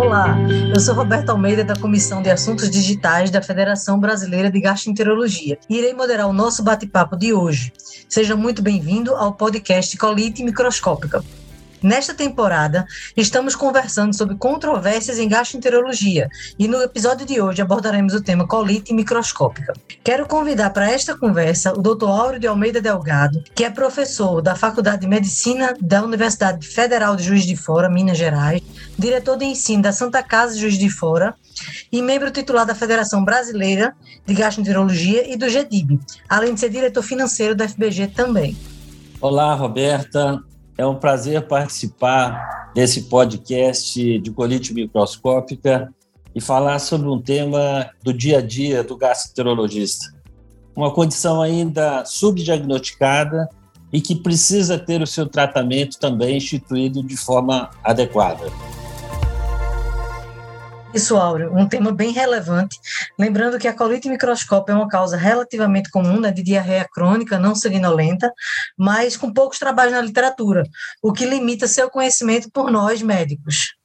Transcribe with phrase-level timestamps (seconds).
[0.00, 0.34] Olá,
[0.74, 5.76] eu sou Roberto Almeida da Comissão de Assuntos Digitais da Federação Brasileira de Gastroenterologia e
[5.76, 7.70] irei moderar o nosso bate-papo de hoje.
[8.08, 11.22] Seja muito bem-vindo ao podcast Colite Microscópica.
[11.82, 12.86] Nesta temporada,
[13.16, 18.92] estamos conversando sobre controvérsias em gastroenterologia e no episódio de hoje abordaremos o tema colite
[18.92, 19.72] microscópica.
[20.04, 22.04] Quero convidar para esta conversa o Dr.
[22.04, 27.22] Áureo de Almeida Delgado, que é professor da Faculdade de Medicina da Universidade Federal de
[27.22, 28.60] Juiz de Fora, Minas Gerais,
[28.98, 31.34] diretor de ensino da Santa Casa de Juiz de Fora
[31.90, 37.02] e membro titular da Federação Brasileira de Gastroenterologia e do GEDIB, além de ser diretor
[37.02, 38.54] financeiro da FBG também.
[39.18, 40.42] Olá, Roberta.
[40.80, 45.92] É um prazer participar desse podcast de colite microscópica
[46.34, 50.06] e falar sobre um tema do dia a dia do gastroenterologista.
[50.74, 53.46] Uma condição ainda subdiagnosticada
[53.92, 58.46] e que precisa ter o seu tratamento também instituído de forma adequada.
[60.92, 62.76] Isso, Áureo, um tema bem relevante.
[63.16, 67.54] Lembrando que a colite microscópica é uma causa relativamente comum né, de diarreia crônica não
[67.54, 68.32] sanguinolenta,
[68.76, 70.64] mas com poucos trabalhos na literatura,
[71.00, 73.76] o que limita seu conhecimento por nós médicos.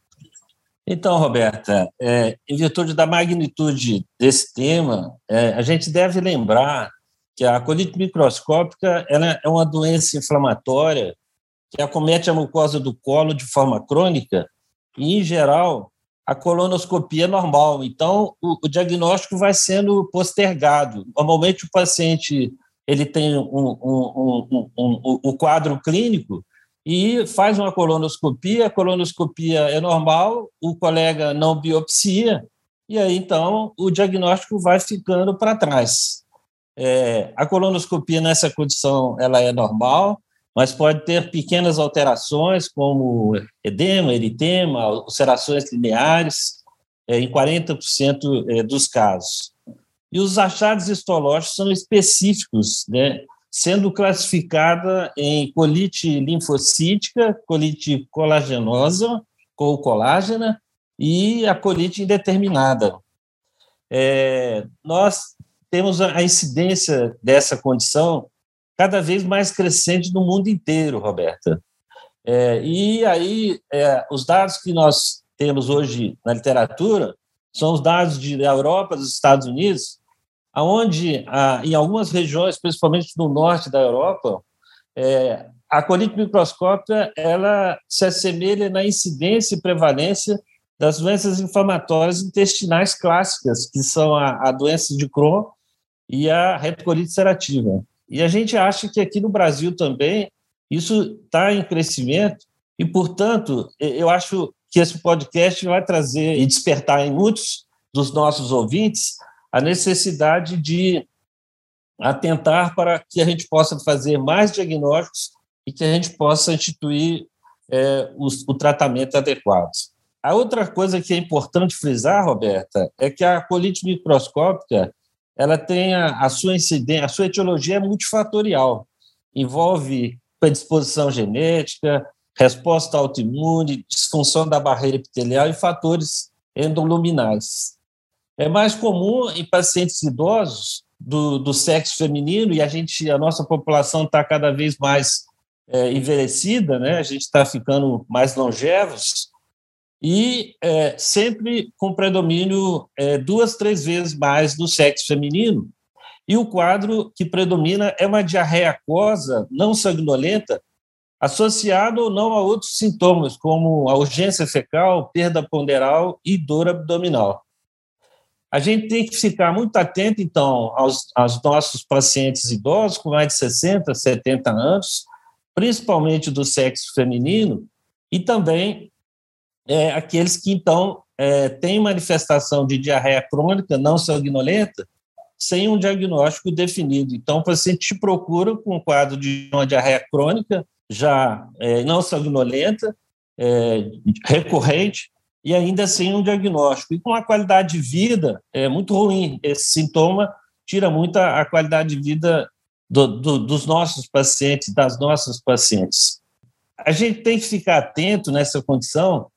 [0.88, 6.92] Então, Roberta, é, em virtude da magnitude desse tema, é, a gente deve lembrar
[7.36, 11.16] que a colite microscópica é uma doença inflamatória
[11.70, 14.48] que acomete a mucosa do colo de forma crônica
[14.98, 15.92] e, em geral,
[16.26, 17.84] a colonoscopia é normal.
[17.84, 21.06] Então, o, o, diagnóstico vai sendo postergado.
[21.16, 22.52] Normalmente, o paciente
[22.88, 26.44] ele tem um, um, um, um quadro clínico
[26.86, 32.46] e faz uma colonoscopia, a colonoscopia é normal, o colega não biopsia,
[32.88, 36.24] e aí, então, o diagnóstico vai ficando para trás.
[36.78, 40.22] É, a colonoscopia nessa condição ela é normal,
[40.56, 46.64] mas pode ter pequenas alterações, como edema, eritema, ulcerações lineares,
[47.08, 49.52] é, em 40% é, dos casos.
[50.12, 53.20] E os achados histológicos são específicos, né,
[53.52, 59.22] sendo classificada em colite linfocítica, colite colagenosa,
[59.58, 60.62] ou colágena,
[60.98, 62.98] e a colite indeterminada.
[63.90, 65.36] É, nós
[65.70, 68.30] temos a incidência dessa condição
[68.78, 71.62] cada vez mais crescente no mundo inteiro, Roberta.
[72.26, 77.16] É, e aí, é, os dados que nós temos hoje na literatura
[77.54, 80.00] são os dados de, da Europa, dos Estados Unidos,
[80.52, 84.42] aonde ah, em algumas regiões, principalmente no norte da Europa,
[84.96, 90.40] é, a colite microscópica ela se assemelha na incidência e prevalência
[90.80, 95.46] das doenças inflamatórias intestinais clássicas, que são a, a doença de Crohn
[96.10, 97.84] e a retocolite ulcerativa.
[98.10, 100.32] E a gente acha que aqui no Brasil também
[100.70, 102.46] isso está em crescimento
[102.78, 108.52] e, portanto, eu acho que esse podcast vai trazer e despertar em muitos dos nossos
[108.52, 109.16] ouvintes
[109.52, 111.08] a necessidade de
[112.00, 115.32] atentar para que a gente possa fazer mais diagnósticos
[115.66, 117.26] e que a gente possa instituir
[117.72, 119.72] é, o, o tratamento adequado.
[120.22, 124.94] A outra coisa que é importante frisar, Roberta, é que a colite microscópica
[125.38, 128.88] ela tem a, a sua incidência, a sua etiologia é multifatorial,
[129.34, 132.06] envolve predisposição genética,
[132.38, 137.76] resposta autoimune, disfunção da barreira epitelial e fatores endoluminais.
[138.38, 143.44] É mais comum em pacientes idosos do, do sexo feminino e a gente, a nossa
[143.44, 145.26] população está cada vez mais
[145.68, 146.98] é, envelhecida, né?
[146.98, 149.30] A gente está ficando mais longevos
[150.08, 155.68] e é, sempre com predomínio é, duas, três vezes mais do sexo feminino.
[156.28, 160.62] E o quadro que predomina é uma diarreia aquosa não sanguinolenta,
[161.20, 167.42] associado ou não a outros sintomas, como a urgência fecal, perda ponderal e dor abdominal.
[168.52, 173.30] A gente tem que ficar muito atento, então, aos, aos nossos pacientes idosos com mais
[173.30, 175.04] de 60, 70 anos,
[175.56, 177.66] principalmente do sexo feminino,
[178.12, 178.92] e também
[179.68, 184.88] é, aqueles que, então, é, têm manifestação de diarreia crônica não sanguinolenta
[185.38, 187.16] sem um diagnóstico definido.
[187.16, 192.02] Então, o paciente te procura com um quadro de uma diarreia crônica já é, não
[192.02, 192.96] sanguinolenta,
[193.38, 193.90] é,
[194.26, 195.10] recorrente,
[195.44, 196.94] e ainda sem um diagnóstico.
[196.94, 199.40] E com uma qualidade de vida é muito ruim.
[199.44, 200.34] Esse sintoma
[200.66, 202.50] tira muito a, a qualidade de vida
[202.90, 206.20] do, do, dos nossos pacientes, das nossas pacientes.
[206.78, 209.28] A gente tem que ficar atento nessa condição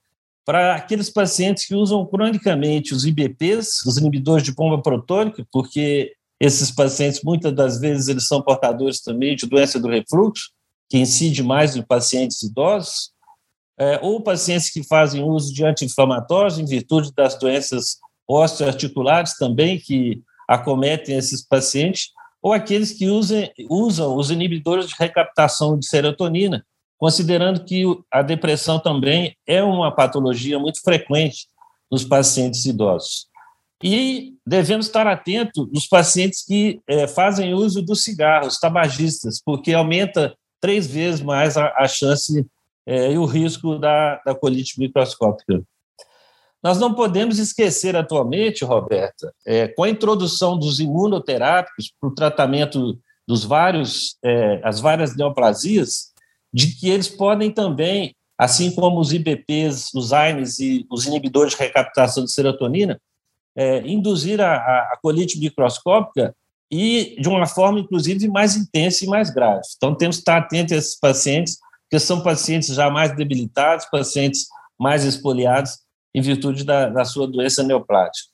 [0.48, 6.70] para aqueles pacientes que usam cronicamente os IBPs, os inibidores de pomba protônica, porque esses
[6.70, 10.50] pacientes, muitas das vezes, eles são portadores também de doença do refluxo,
[10.88, 13.10] que incide mais em pacientes idosos,
[13.78, 20.22] é, ou pacientes que fazem uso de anti-inflamatórios em virtude das doenças osteoarticulares também que
[20.48, 22.06] acometem esses pacientes,
[22.40, 26.64] ou aqueles que usem, usam os inibidores de recaptação de serotonina,
[26.98, 31.46] considerando que a depressão também é uma patologia muito frequente
[31.90, 33.28] nos pacientes idosos.
[33.82, 40.36] E devemos estar atentos nos pacientes que é, fazem uso dos cigarros, tabagistas, porque aumenta
[40.60, 42.44] três vezes mais a, a chance
[42.84, 45.62] é, e o risco da, da colite microscópica.
[46.60, 52.98] Nós não podemos esquecer atualmente, Roberta, é, com a introdução dos imunoterápicos para o tratamento
[53.26, 56.07] dos vários, é, as várias neoplasias,
[56.52, 61.58] de que eles podem também, assim como os IBPs, os AINES e os inibidores de
[61.58, 63.00] recaptação de serotonina,
[63.56, 66.34] é, induzir a, a, colite microscópica
[66.70, 69.62] e de uma forma, inclusive, mais intensa e mais grave.
[69.76, 74.46] Então, temos que estar atentos a esses pacientes, porque são pacientes já mais debilitados, pacientes
[74.78, 75.78] mais espoliados
[76.14, 78.30] em virtude da, da sua doença neoplática.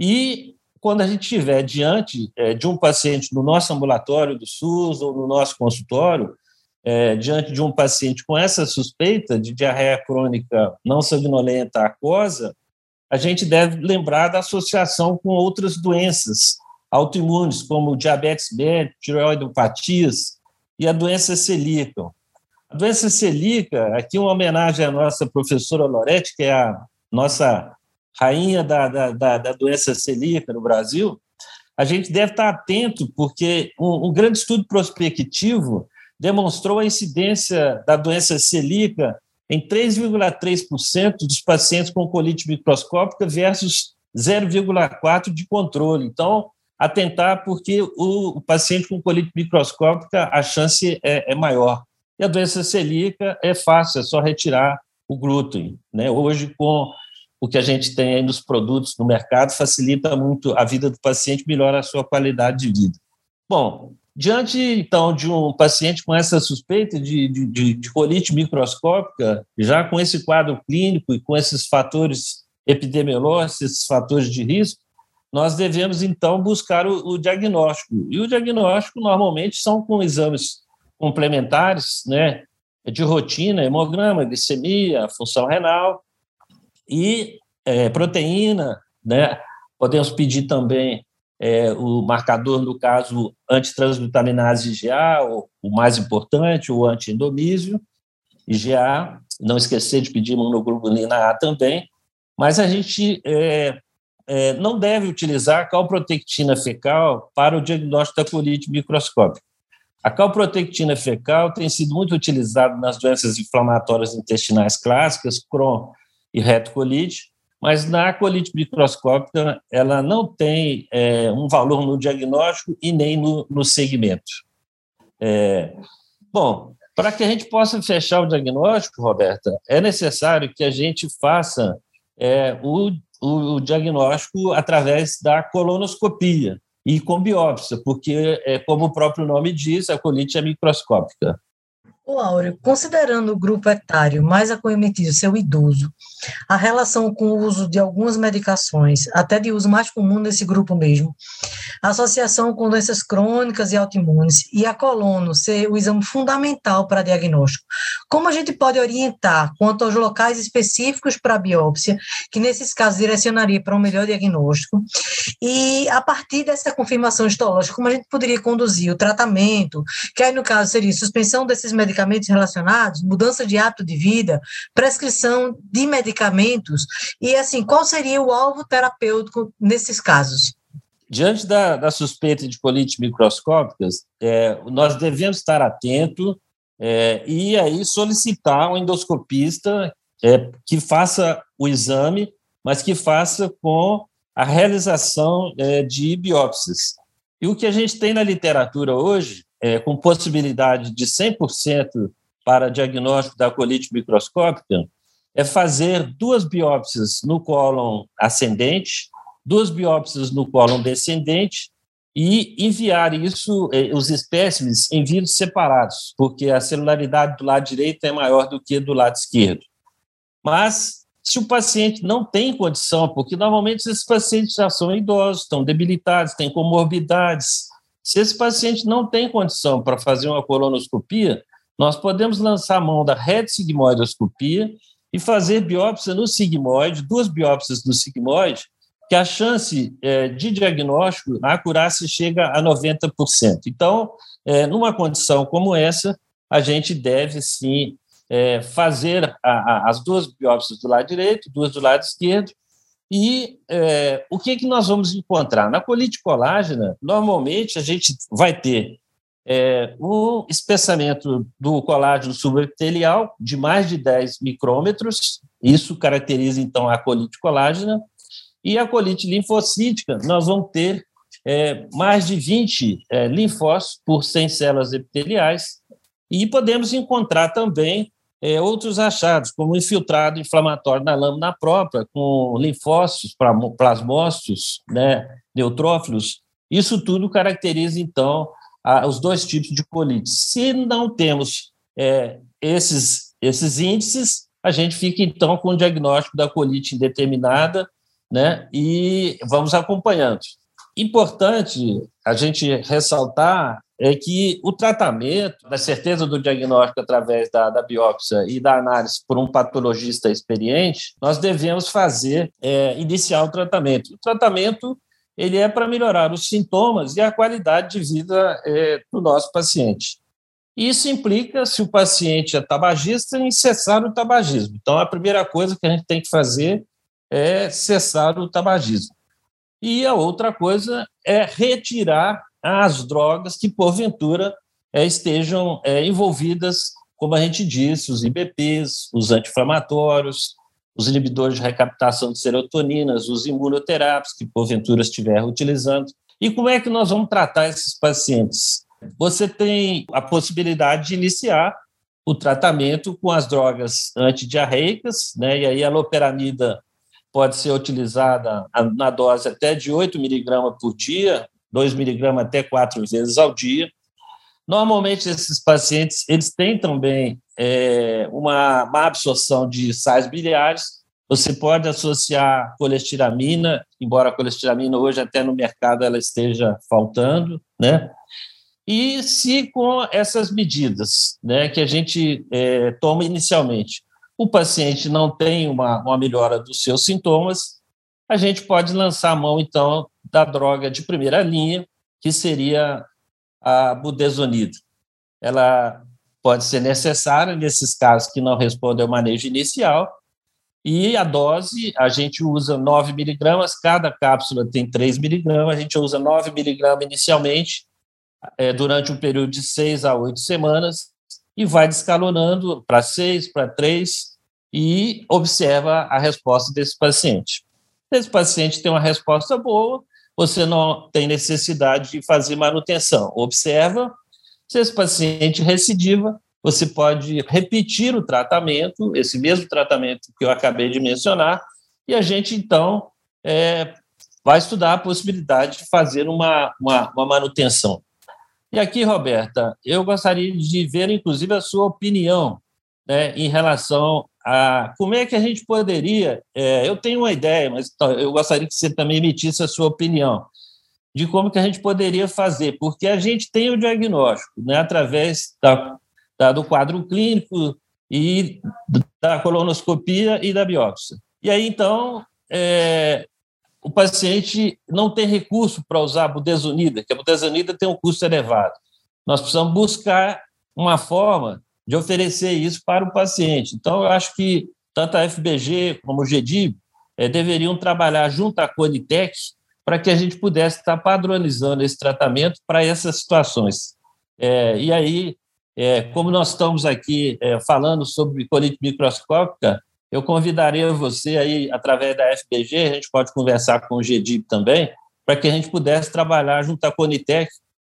[0.00, 5.00] E quando a gente estiver diante é, de um paciente no nosso ambulatório do SUS
[5.00, 6.34] ou no nosso consultório,
[6.84, 12.54] é, diante de um paciente com essa suspeita de diarreia crônica não sanguinolenta aquosa,
[13.08, 16.56] a gente deve lembrar da associação com outras doenças
[16.90, 20.38] autoimunes, como diabetes B, tireoidopatias
[20.78, 22.10] e a doença celíaca.
[22.68, 27.74] A doença celíaca, aqui uma homenagem à nossa professora Loretti, que é a nossa
[28.18, 31.20] rainha da, da, da, da doença celíaca no Brasil,
[31.76, 35.88] a gente deve estar atento, porque um, um grande estudo prospectivo
[36.22, 39.18] demonstrou a incidência da doença celíaca
[39.50, 46.06] em 3,3% dos pacientes com colite microscópica versus 0,4% de controle.
[46.06, 46.48] Então,
[46.78, 51.82] atentar porque o, o, paciente com colite microscópica, a chance é, é, maior.
[52.16, 54.78] E a doença celíaca é fácil, é só retirar
[55.08, 55.76] o glúten.
[55.92, 56.08] Né?
[56.08, 56.88] Hoje, com
[57.40, 61.00] o que a gente tem aí nos produtos no mercado, facilita muito a vida do
[61.02, 62.96] paciente, melhora a sua qualidade de vida.
[63.50, 69.84] Bom, Diante, então, de um paciente com essa suspeita de, de, de, colite microscópica, já
[69.84, 74.82] com esse quadro clínico e com esses fatores epidemiológicos, esses fatores de risco,
[75.32, 78.06] nós devemos, então, buscar o, o diagnóstico.
[78.10, 80.62] E o diagnóstico, normalmente, são com exames
[80.98, 82.44] complementares, né,
[82.84, 86.04] de rotina, hemograma, glicemia, função renal
[86.88, 89.40] e é, proteína, né,
[89.78, 91.04] podemos pedir também
[91.42, 97.80] é, o marcador, no caso, antitransglutaminase IgA, o, o mais importante, o antiendomísio,
[98.46, 101.88] IgA, não esquecer de pedir imunoglobulina A também,
[102.38, 103.76] mas a gente é,
[104.28, 109.44] é, não deve utilizar a calprotectina fecal para o diagnóstico da colite microscópica.
[110.00, 115.90] A calprotectina fecal tem sido muito utilizada nas doenças inflamatórias intestinais clássicas, Crohn
[116.32, 117.31] e retocolite,
[117.62, 123.46] mas na colite microscópica ela não tem é, um valor no diagnóstico e nem no,
[123.48, 124.32] no segmento.
[125.20, 125.72] É,
[126.32, 131.06] bom, para que a gente possa fechar o diagnóstico, Roberta, é necessário que a gente
[131.20, 131.78] faça
[132.18, 132.90] é, o,
[133.22, 139.88] o, diagnóstico através da colonoscopia e com biópsia, porque, é, como o próprio nome diz,
[139.88, 141.40] a colite é microscópica.
[142.04, 145.88] O Áureo, considerando o grupo etário mais acometido ser o idoso,
[146.48, 150.74] a relação com o uso de algumas medicações, até de uso mais comum nesse grupo
[150.74, 151.14] mesmo,
[151.80, 157.02] a associação com doenças crônicas e autoimunes e a colono ser o exame fundamental para
[157.02, 157.64] diagnóstico,
[158.08, 161.96] como a gente pode orientar quanto aos locais específicos para a biópsia,
[162.32, 164.82] que nesses casos direcionaria para um melhor diagnóstico,
[165.40, 169.84] e a partir dessa confirmação histológica, como a gente poderia conduzir o tratamento,
[170.16, 171.91] que aí no caso seria suspensão desses medicamentos
[172.28, 174.40] relacionados, mudança de hábito de vida,
[174.74, 176.86] prescrição de medicamentos medicamentos?
[177.20, 180.54] E, assim, qual seria o alvo terapêutico nesses casos?
[181.08, 186.36] Diante da, da suspeita de colites microscópicas, é, nós devemos estar atentos
[186.80, 189.92] é, e aí solicitar um endoscopista
[190.24, 192.32] é, que faça o exame,
[192.64, 196.94] mas que faça com a realização é, de biópsias.
[197.40, 202.10] E o que a gente tem na literatura hoje, é, com possibilidade de 100%
[202.44, 204.84] para diagnóstico da colite microscópica,
[205.34, 209.08] é fazer duas biópsias no cólon ascendente,
[209.46, 211.70] duas biópsias no cólon descendente
[212.14, 218.04] e enviar isso, eh, os espécimes, em vírus separados, porque a celularidade do lado direito
[218.04, 219.62] é maior do que do lado esquerdo.
[220.44, 225.64] Mas, se o paciente não tem condição, porque normalmente esses pacientes já são idosos, estão
[225.64, 227.68] debilitados, têm comorbidades,
[228.02, 231.42] se esse paciente não tem condição para fazer uma colonoscopia,
[231.78, 234.70] nós podemos lançar a mão da retsigmoidoscopia
[235.12, 238.64] e fazer biópsia no sigmoide, duas biópsias no sigmoide,
[239.08, 243.10] que a chance é, de diagnóstico, a acurácia chega a 90%.
[243.66, 244.10] Então,
[244.44, 246.18] é, numa condição como essa,
[246.50, 247.96] a gente deve sim
[248.30, 252.52] é, fazer a, a, as duas biópsias do lado direito, duas do lado esquerdo,
[253.14, 255.70] e é, o que, que nós vamos encontrar?
[255.70, 258.98] Na colite colágena, normalmente a gente vai ter
[259.46, 266.96] é, um espessamento do colágeno subepitelial de mais de 10 micrômetros, isso caracteriza então a
[266.96, 268.00] colite colágena,
[268.64, 271.04] e a colite linfocítica, nós vamos ter
[271.44, 275.82] é, mais de 20 é, linfócitos por 100 células epiteliais,
[276.30, 278.10] e podemos encontrar também
[278.42, 283.36] é, outros achados, como infiltrado inflamatório na lâmina própria, com linfócitos,
[283.78, 286.42] plasmócitos, né, neutrófilos.
[286.68, 288.48] Isso tudo caracteriza, então,
[288.82, 290.28] a, os dois tipos de colite.
[290.28, 296.48] Se não temos é, esses, esses índices, a gente fica, então, com o diagnóstico da
[296.48, 297.88] colite indeterminada,
[298.30, 300.40] né, e vamos acompanhando.
[300.96, 307.82] Importante a gente ressaltar é que o tratamento, da certeza do diagnóstico através da, da,
[307.82, 314.12] biópsia e da análise por um patologista experiente, nós devemos fazer, é, iniciar o tratamento.
[314.12, 314.98] O tratamento
[315.38, 320.18] ele é para melhorar os sintomas e a qualidade de vida é, do nosso paciente.
[320.76, 324.76] Isso implica, se o paciente é tabagista, em cessar o tabagismo.
[324.82, 326.84] Então, a primeira coisa que a gente tem que fazer
[327.30, 329.14] é cessar o tabagismo.
[329.80, 334.54] E a outra coisa é retirar as drogas que, porventura,
[334.92, 340.54] é, estejam é, envolvidas, como a gente disse, os IBPs, os anti-inflamatórios,
[340.94, 346.06] os inibidores de recaptação de serotoninas, os imunoterápicos que porventura estiver utilizando.
[346.40, 348.84] E como é que nós vamos tratar esses pacientes?
[349.18, 351.74] Você tem a possibilidade de iniciar
[352.24, 355.60] o tratamento com as drogas antidiarreicas, né?
[355.60, 356.82] e aí a loperamida
[357.32, 363.00] pode ser utilizada na dose até de 8 miligramas por dia, 2 miligramas até quatro
[363.00, 363.90] vezes ao dia.
[364.66, 371.02] Normalmente, esses pacientes eles têm também é, uma má absorção de sais biliares.
[371.28, 378.10] Você pode associar colestiramina, embora a colestiramina hoje até no mercado ela esteja faltando, né?
[378.86, 384.02] E se com essas medidas, né, que a gente é, toma inicialmente,
[384.36, 387.80] o paciente não tem uma, uma melhora dos seus sintomas,
[388.28, 391.86] a gente pode lançar a mão então da droga de primeira linha,
[392.20, 393.04] que seria
[393.60, 394.78] a budesonida.
[395.40, 396.02] Ela
[396.42, 400.10] pode ser necessária nesses casos que não respondem ao manejo inicial,
[400.84, 405.96] e a dose, a gente usa 9 miligramas, cada cápsula tem 3 miligramas, a gente
[405.96, 407.86] usa 9 miligramas inicialmente,
[408.58, 411.12] é, durante um período de 6 a 8 semanas,
[411.56, 414.32] e vai descalonando para 6, para 3,
[414.72, 417.62] e observa a resposta desse paciente.
[418.12, 420.02] Se esse paciente tem uma resposta boa,
[420.36, 423.32] você não tem necessidade de fazer manutenção.
[423.34, 424.12] Observa,
[424.68, 430.88] se esse paciente recidiva, você pode repetir o tratamento, esse mesmo tratamento que eu acabei
[430.88, 431.60] de mencionar,
[432.06, 433.08] e a gente, então,
[433.44, 433.94] é,
[434.44, 438.02] vai estudar a possibilidade de fazer uma, uma, uma manutenção.
[438.72, 442.61] E aqui, Roberta, eu gostaria de ver, inclusive, a sua opinião
[443.06, 446.42] né, em relação a como é que a gente poderia.
[446.54, 450.46] É, eu tenho uma ideia, mas eu gostaria que você também emitisse a sua opinião
[451.14, 455.54] de como que a gente poderia fazer, porque a gente tem o diagnóstico, né, através
[455.62, 455.96] da,
[456.38, 457.76] da, do quadro clínico
[458.10, 458.60] e
[459.20, 461.18] da colonoscopia e da biópsia.
[461.42, 463.26] E aí, então, é,
[463.82, 468.24] o paciente não tem recurso para usar a budesonida, que a budesonida tem um custo
[468.24, 468.74] elevado.
[469.26, 470.42] Nós precisamos buscar
[470.74, 473.74] uma forma de oferecer isso para o paciente.
[473.74, 476.76] Então, eu acho que tanto a FBG como o GDIB
[477.16, 479.32] é, deveriam trabalhar junto à Conitec
[479.84, 483.94] para que a gente pudesse estar padronizando esse tratamento para essas situações.
[484.38, 485.36] É, e aí,
[485.76, 492.36] é, como nós estamos aqui falando sobre colite microscópica, eu convidaria você aí, através da
[492.36, 494.92] FBG, a gente pode conversar com o GDIB também,
[495.24, 497.50] para que a gente pudesse trabalhar junto à Conitec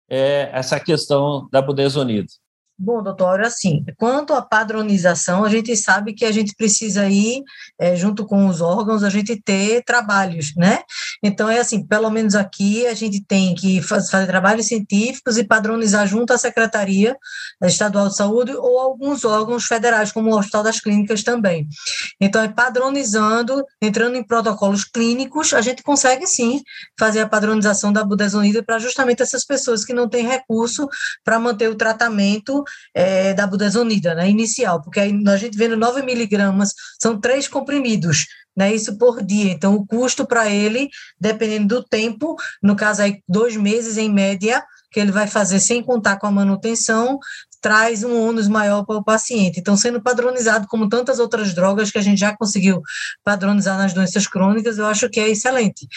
[0.08, 2.28] essa questão da budesonida.
[2.76, 7.42] Bom, doutor, assim, quanto à padronização, a gente sabe que a gente precisa ir,
[7.78, 10.80] é, junto com os órgãos, a gente ter trabalhos, né?
[11.26, 16.06] Então, é assim, pelo menos aqui, a gente tem que fazer trabalhos científicos e padronizar
[16.06, 17.16] junto à Secretaria
[17.62, 21.66] Estadual de Saúde ou alguns órgãos federais, como o Hospital das Clínicas também.
[22.20, 26.60] Então, é padronizando, entrando em protocolos clínicos, a gente consegue, sim,
[26.98, 30.86] fazer a padronização da budesonida para justamente essas pessoas que não têm recurso
[31.24, 32.62] para manter o tratamento
[32.94, 38.26] é, da budesonida, né, inicial, porque aí a gente vendo 9 miligramas, são três comprimidos,
[38.56, 39.52] né, isso por dia.
[39.52, 40.88] Então, o custo para ele,
[41.20, 45.82] dependendo do tempo, no caso aí, dois meses em média, que ele vai fazer sem
[45.82, 47.18] contar com a manutenção,
[47.60, 49.58] traz um ônus maior para o paciente.
[49.58, 52.82] Então, sendo padronizado como tantas outras drogas que a gente já conseguiu
[53.24, 55.88] padronizar nas doenças crônicas, eu acho que é excelente.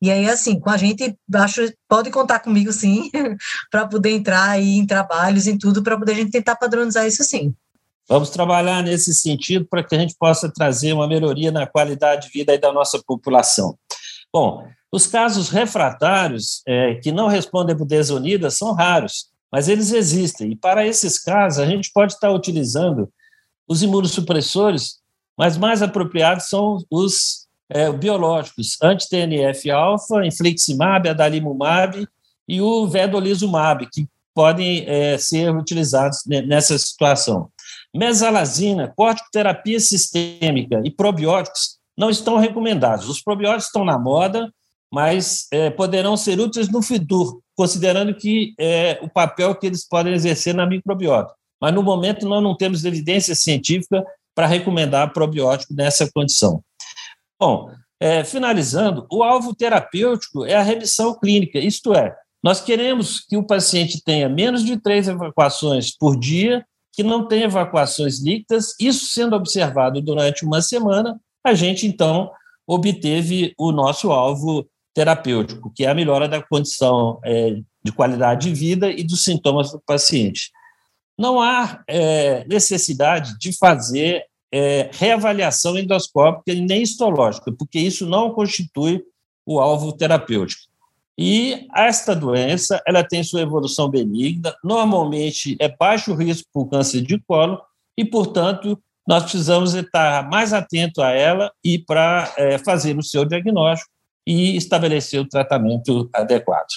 [0.00, 3.10] E aí, assim, com a gente, acho, pode contar comigo, sim,
[3.70, 7.24] para poder entrar aí em trabalhos, em tudo, para poder a gente tentar padronizar isso,
[7.24, 7.54] sim.
[8.10, 12.32] Vamos trabalhar nesse sentido para que a gente possa trazer uma melhoria na qualidade de
[12.32, 13.78] vida da nossa população.
[14.32, 20.50] Bom, os casos refratários é, que não respondem por desunidas são raros, mas eles existem.
[20.50, 23.08] E para esses casos, a gente pode estar utilizando
[23.68, 24.96] os imunossupressores,
[25.38, 32.04] mas mais apropriados são os é, biológicos, anti-TNF-alfa, infliximab, adalimumab
[32.48, 37.48] e o vedolizumab, que podem é, ser utilizados nessa situação.
[37.94, 43.08] Mesalazina, corticoterapia sistêmica e probióticos não estão recomendados.
[43.08, 44.52] Os probióticos estão na moda,
[44.92, 50.14] mas é, poderão ser úteis no futuro, considerando que é o papel que eles podem
[50.14, 51.34] exercer na microbiota.
[51.60, 54.04] Mas no momento nós não temos evidência científica
[54.34, 56.62] para recomendar probiótico nessa condição.
[57.38, 57.70] Bom,
[58.00, 63.46] é, finalizando, o alvo terapêutico é a remissão clínica, isto é, nós queremos que o
[63.46, 69.36] paciente tenha menos de três evacuações por dia, que não tenha evacuações líquidas, isso sendo
[69.36, 72.30] observado durante uma semana, a gente então
[72.66, 78.54] obteve o nosso alvo terapêutico, que é a melhora da condição é, de qualidade de
[78.54, 80.50] vida e dos sintomas do paciente.
[81.18, 88.32] Não há é, necessidade de fazer é, reavaliação endoscópica e nem histológica, porque isso não
[88.32, 89.02] constitui
[89.46, 90.69] o alvo terapêutico.
[91.18, 97.20] E esta doença, ela tem sua evolução benigna, normalmente é baixo risco por câncer de
[97.26, 97.60] colo
[97.98, 103.24] e, portanto, nós precisamos estar mais atento a ela e para é, fazer o seu
[103.24, 103.90] diagnóstico
[104.26, 106.68] e estabelecer o tratamento adequado.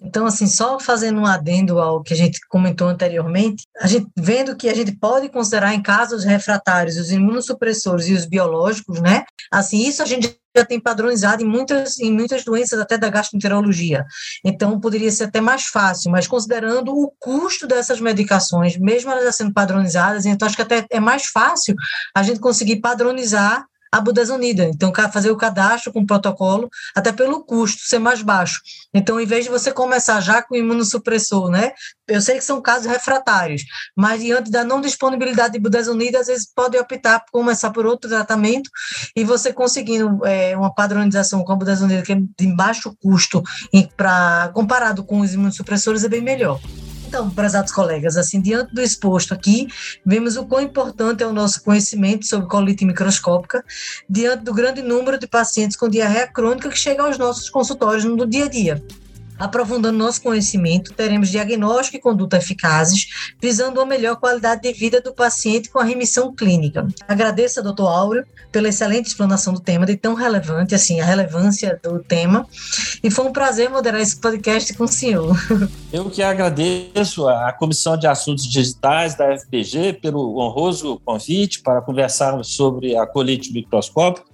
[0.00, 4.56] Então, assim, só fazendo um adendo ao que a gente comentou anteriormente, a gente vendo
[4.56, 9.24] que a gente pode considerar em casos refratários os imunossupressores e os biológicos, né?
[9.50, 14.04] Assim, isso a gente já tem padronizado em muitas, em muitas doenças até da gastroenterologia.
[14.44, 19.32] Então, poderia ser até mais fácil, mas considerando o custo dessas medicações, mesmo elas já
[19.32, 21.74] sendo padronizadas, então acho que até é mais fácil
[22.14, 24.64] a gente conseguir padronizar a budesonida.
[24.64, 28.60] Então, fazer o cadastro com o protocolo, até pelo custo ser mais baixo.
[28.92, 31.72] Então, em vez de você começar já com o imunossupressor, né?
[32.06, 33.62] Eu sei que são casos refratários,
[33.96, 38.08] mas diante da não disponibilidade de budesonida, às vezes pode optar por começar por outro
[38.08, 38.70] tratamento
[39.14, 43.42] e você conseguindo é, uma padronização com a budesonida que é de baixo custo,
[43.96, 46.58] para comparado com os imunossupressores, é bem melhor.
[47.08, 49.66] Então, prezados colegas, assim, diante do exposto aqui,
[50.04, 53.64] vemos o quão importante é o nosso conhecimento sobre colite microscópica,
[54.06, 58.26] diante do grande número de pacientes com diarreia crônica que chegam aos nossos consultórios no
[58.26, 58.84] dia a dia.
[59.38, 63.06] Aprofundando nosso conhecimento, teremos diagnóstico e conduta eficazes,
[63.40, 66.88] visando uma melhor qualidade de vida do paciente com a remissão clínica.
[67.06, 71.78] Agradeço ao doutor Áureo pela excelente explanação do tema, de tão relevante, assim, a relevância
[71.82, 72.46] do tema.
[73.02, 75.36] E foi um prazer moderar esse podcast com o senhor.
[75.92, 82.56] Eu que agradeço à Comissão de Assuntos Digitais da FBG pelo honroso convite para conversarmos
[82.56, 84.26] sobre a colite microscópica,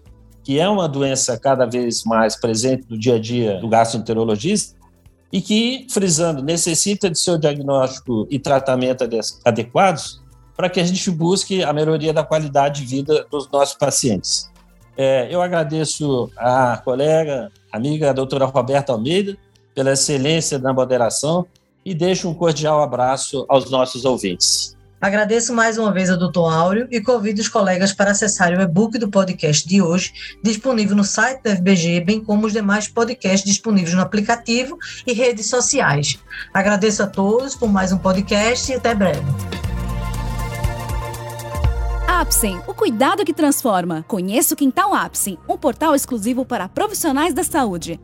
[0.43, 4.84] que é uma doença cada vez mais presente no dia a dia do gastroenterologista
[5.33, 9.05] e que, frisando, necessita de seu diagnóstico e tratamento
[9.45, 10.23] adequados
[10.57, 14.51] para que a gente busque a melhoria da qualidade de vida dos nossos pacientes.
[14.97, 19.37] É, eu agradeço à colega, amiga, a doutora Roberta Almeida,
[19.75, 21.45] pela excelência na moderação
[21.85, 24.77] e deixo um cordial abraço aos nossos ouvintes.
[25.05, 26.51] Agradeço mais uma vez ao Dr.
[26.51, 31.05] Áureo e convido os colegas para acessarem o e-book do podcast de hoje, disponível no
[31.05, 36.19] site da FBG, bem como os demais podcasts disponíveis no aplicativo e redes sociais.
[36.55, 39.21] Agradeço a todos por mais um podcast e até breve.
[42.09, 44.07] Apsen, o cuidado que transforma.
[44.09, 48.01] Conheça o Quintal Apsen, um portal exclusivo para profissionais da saúde.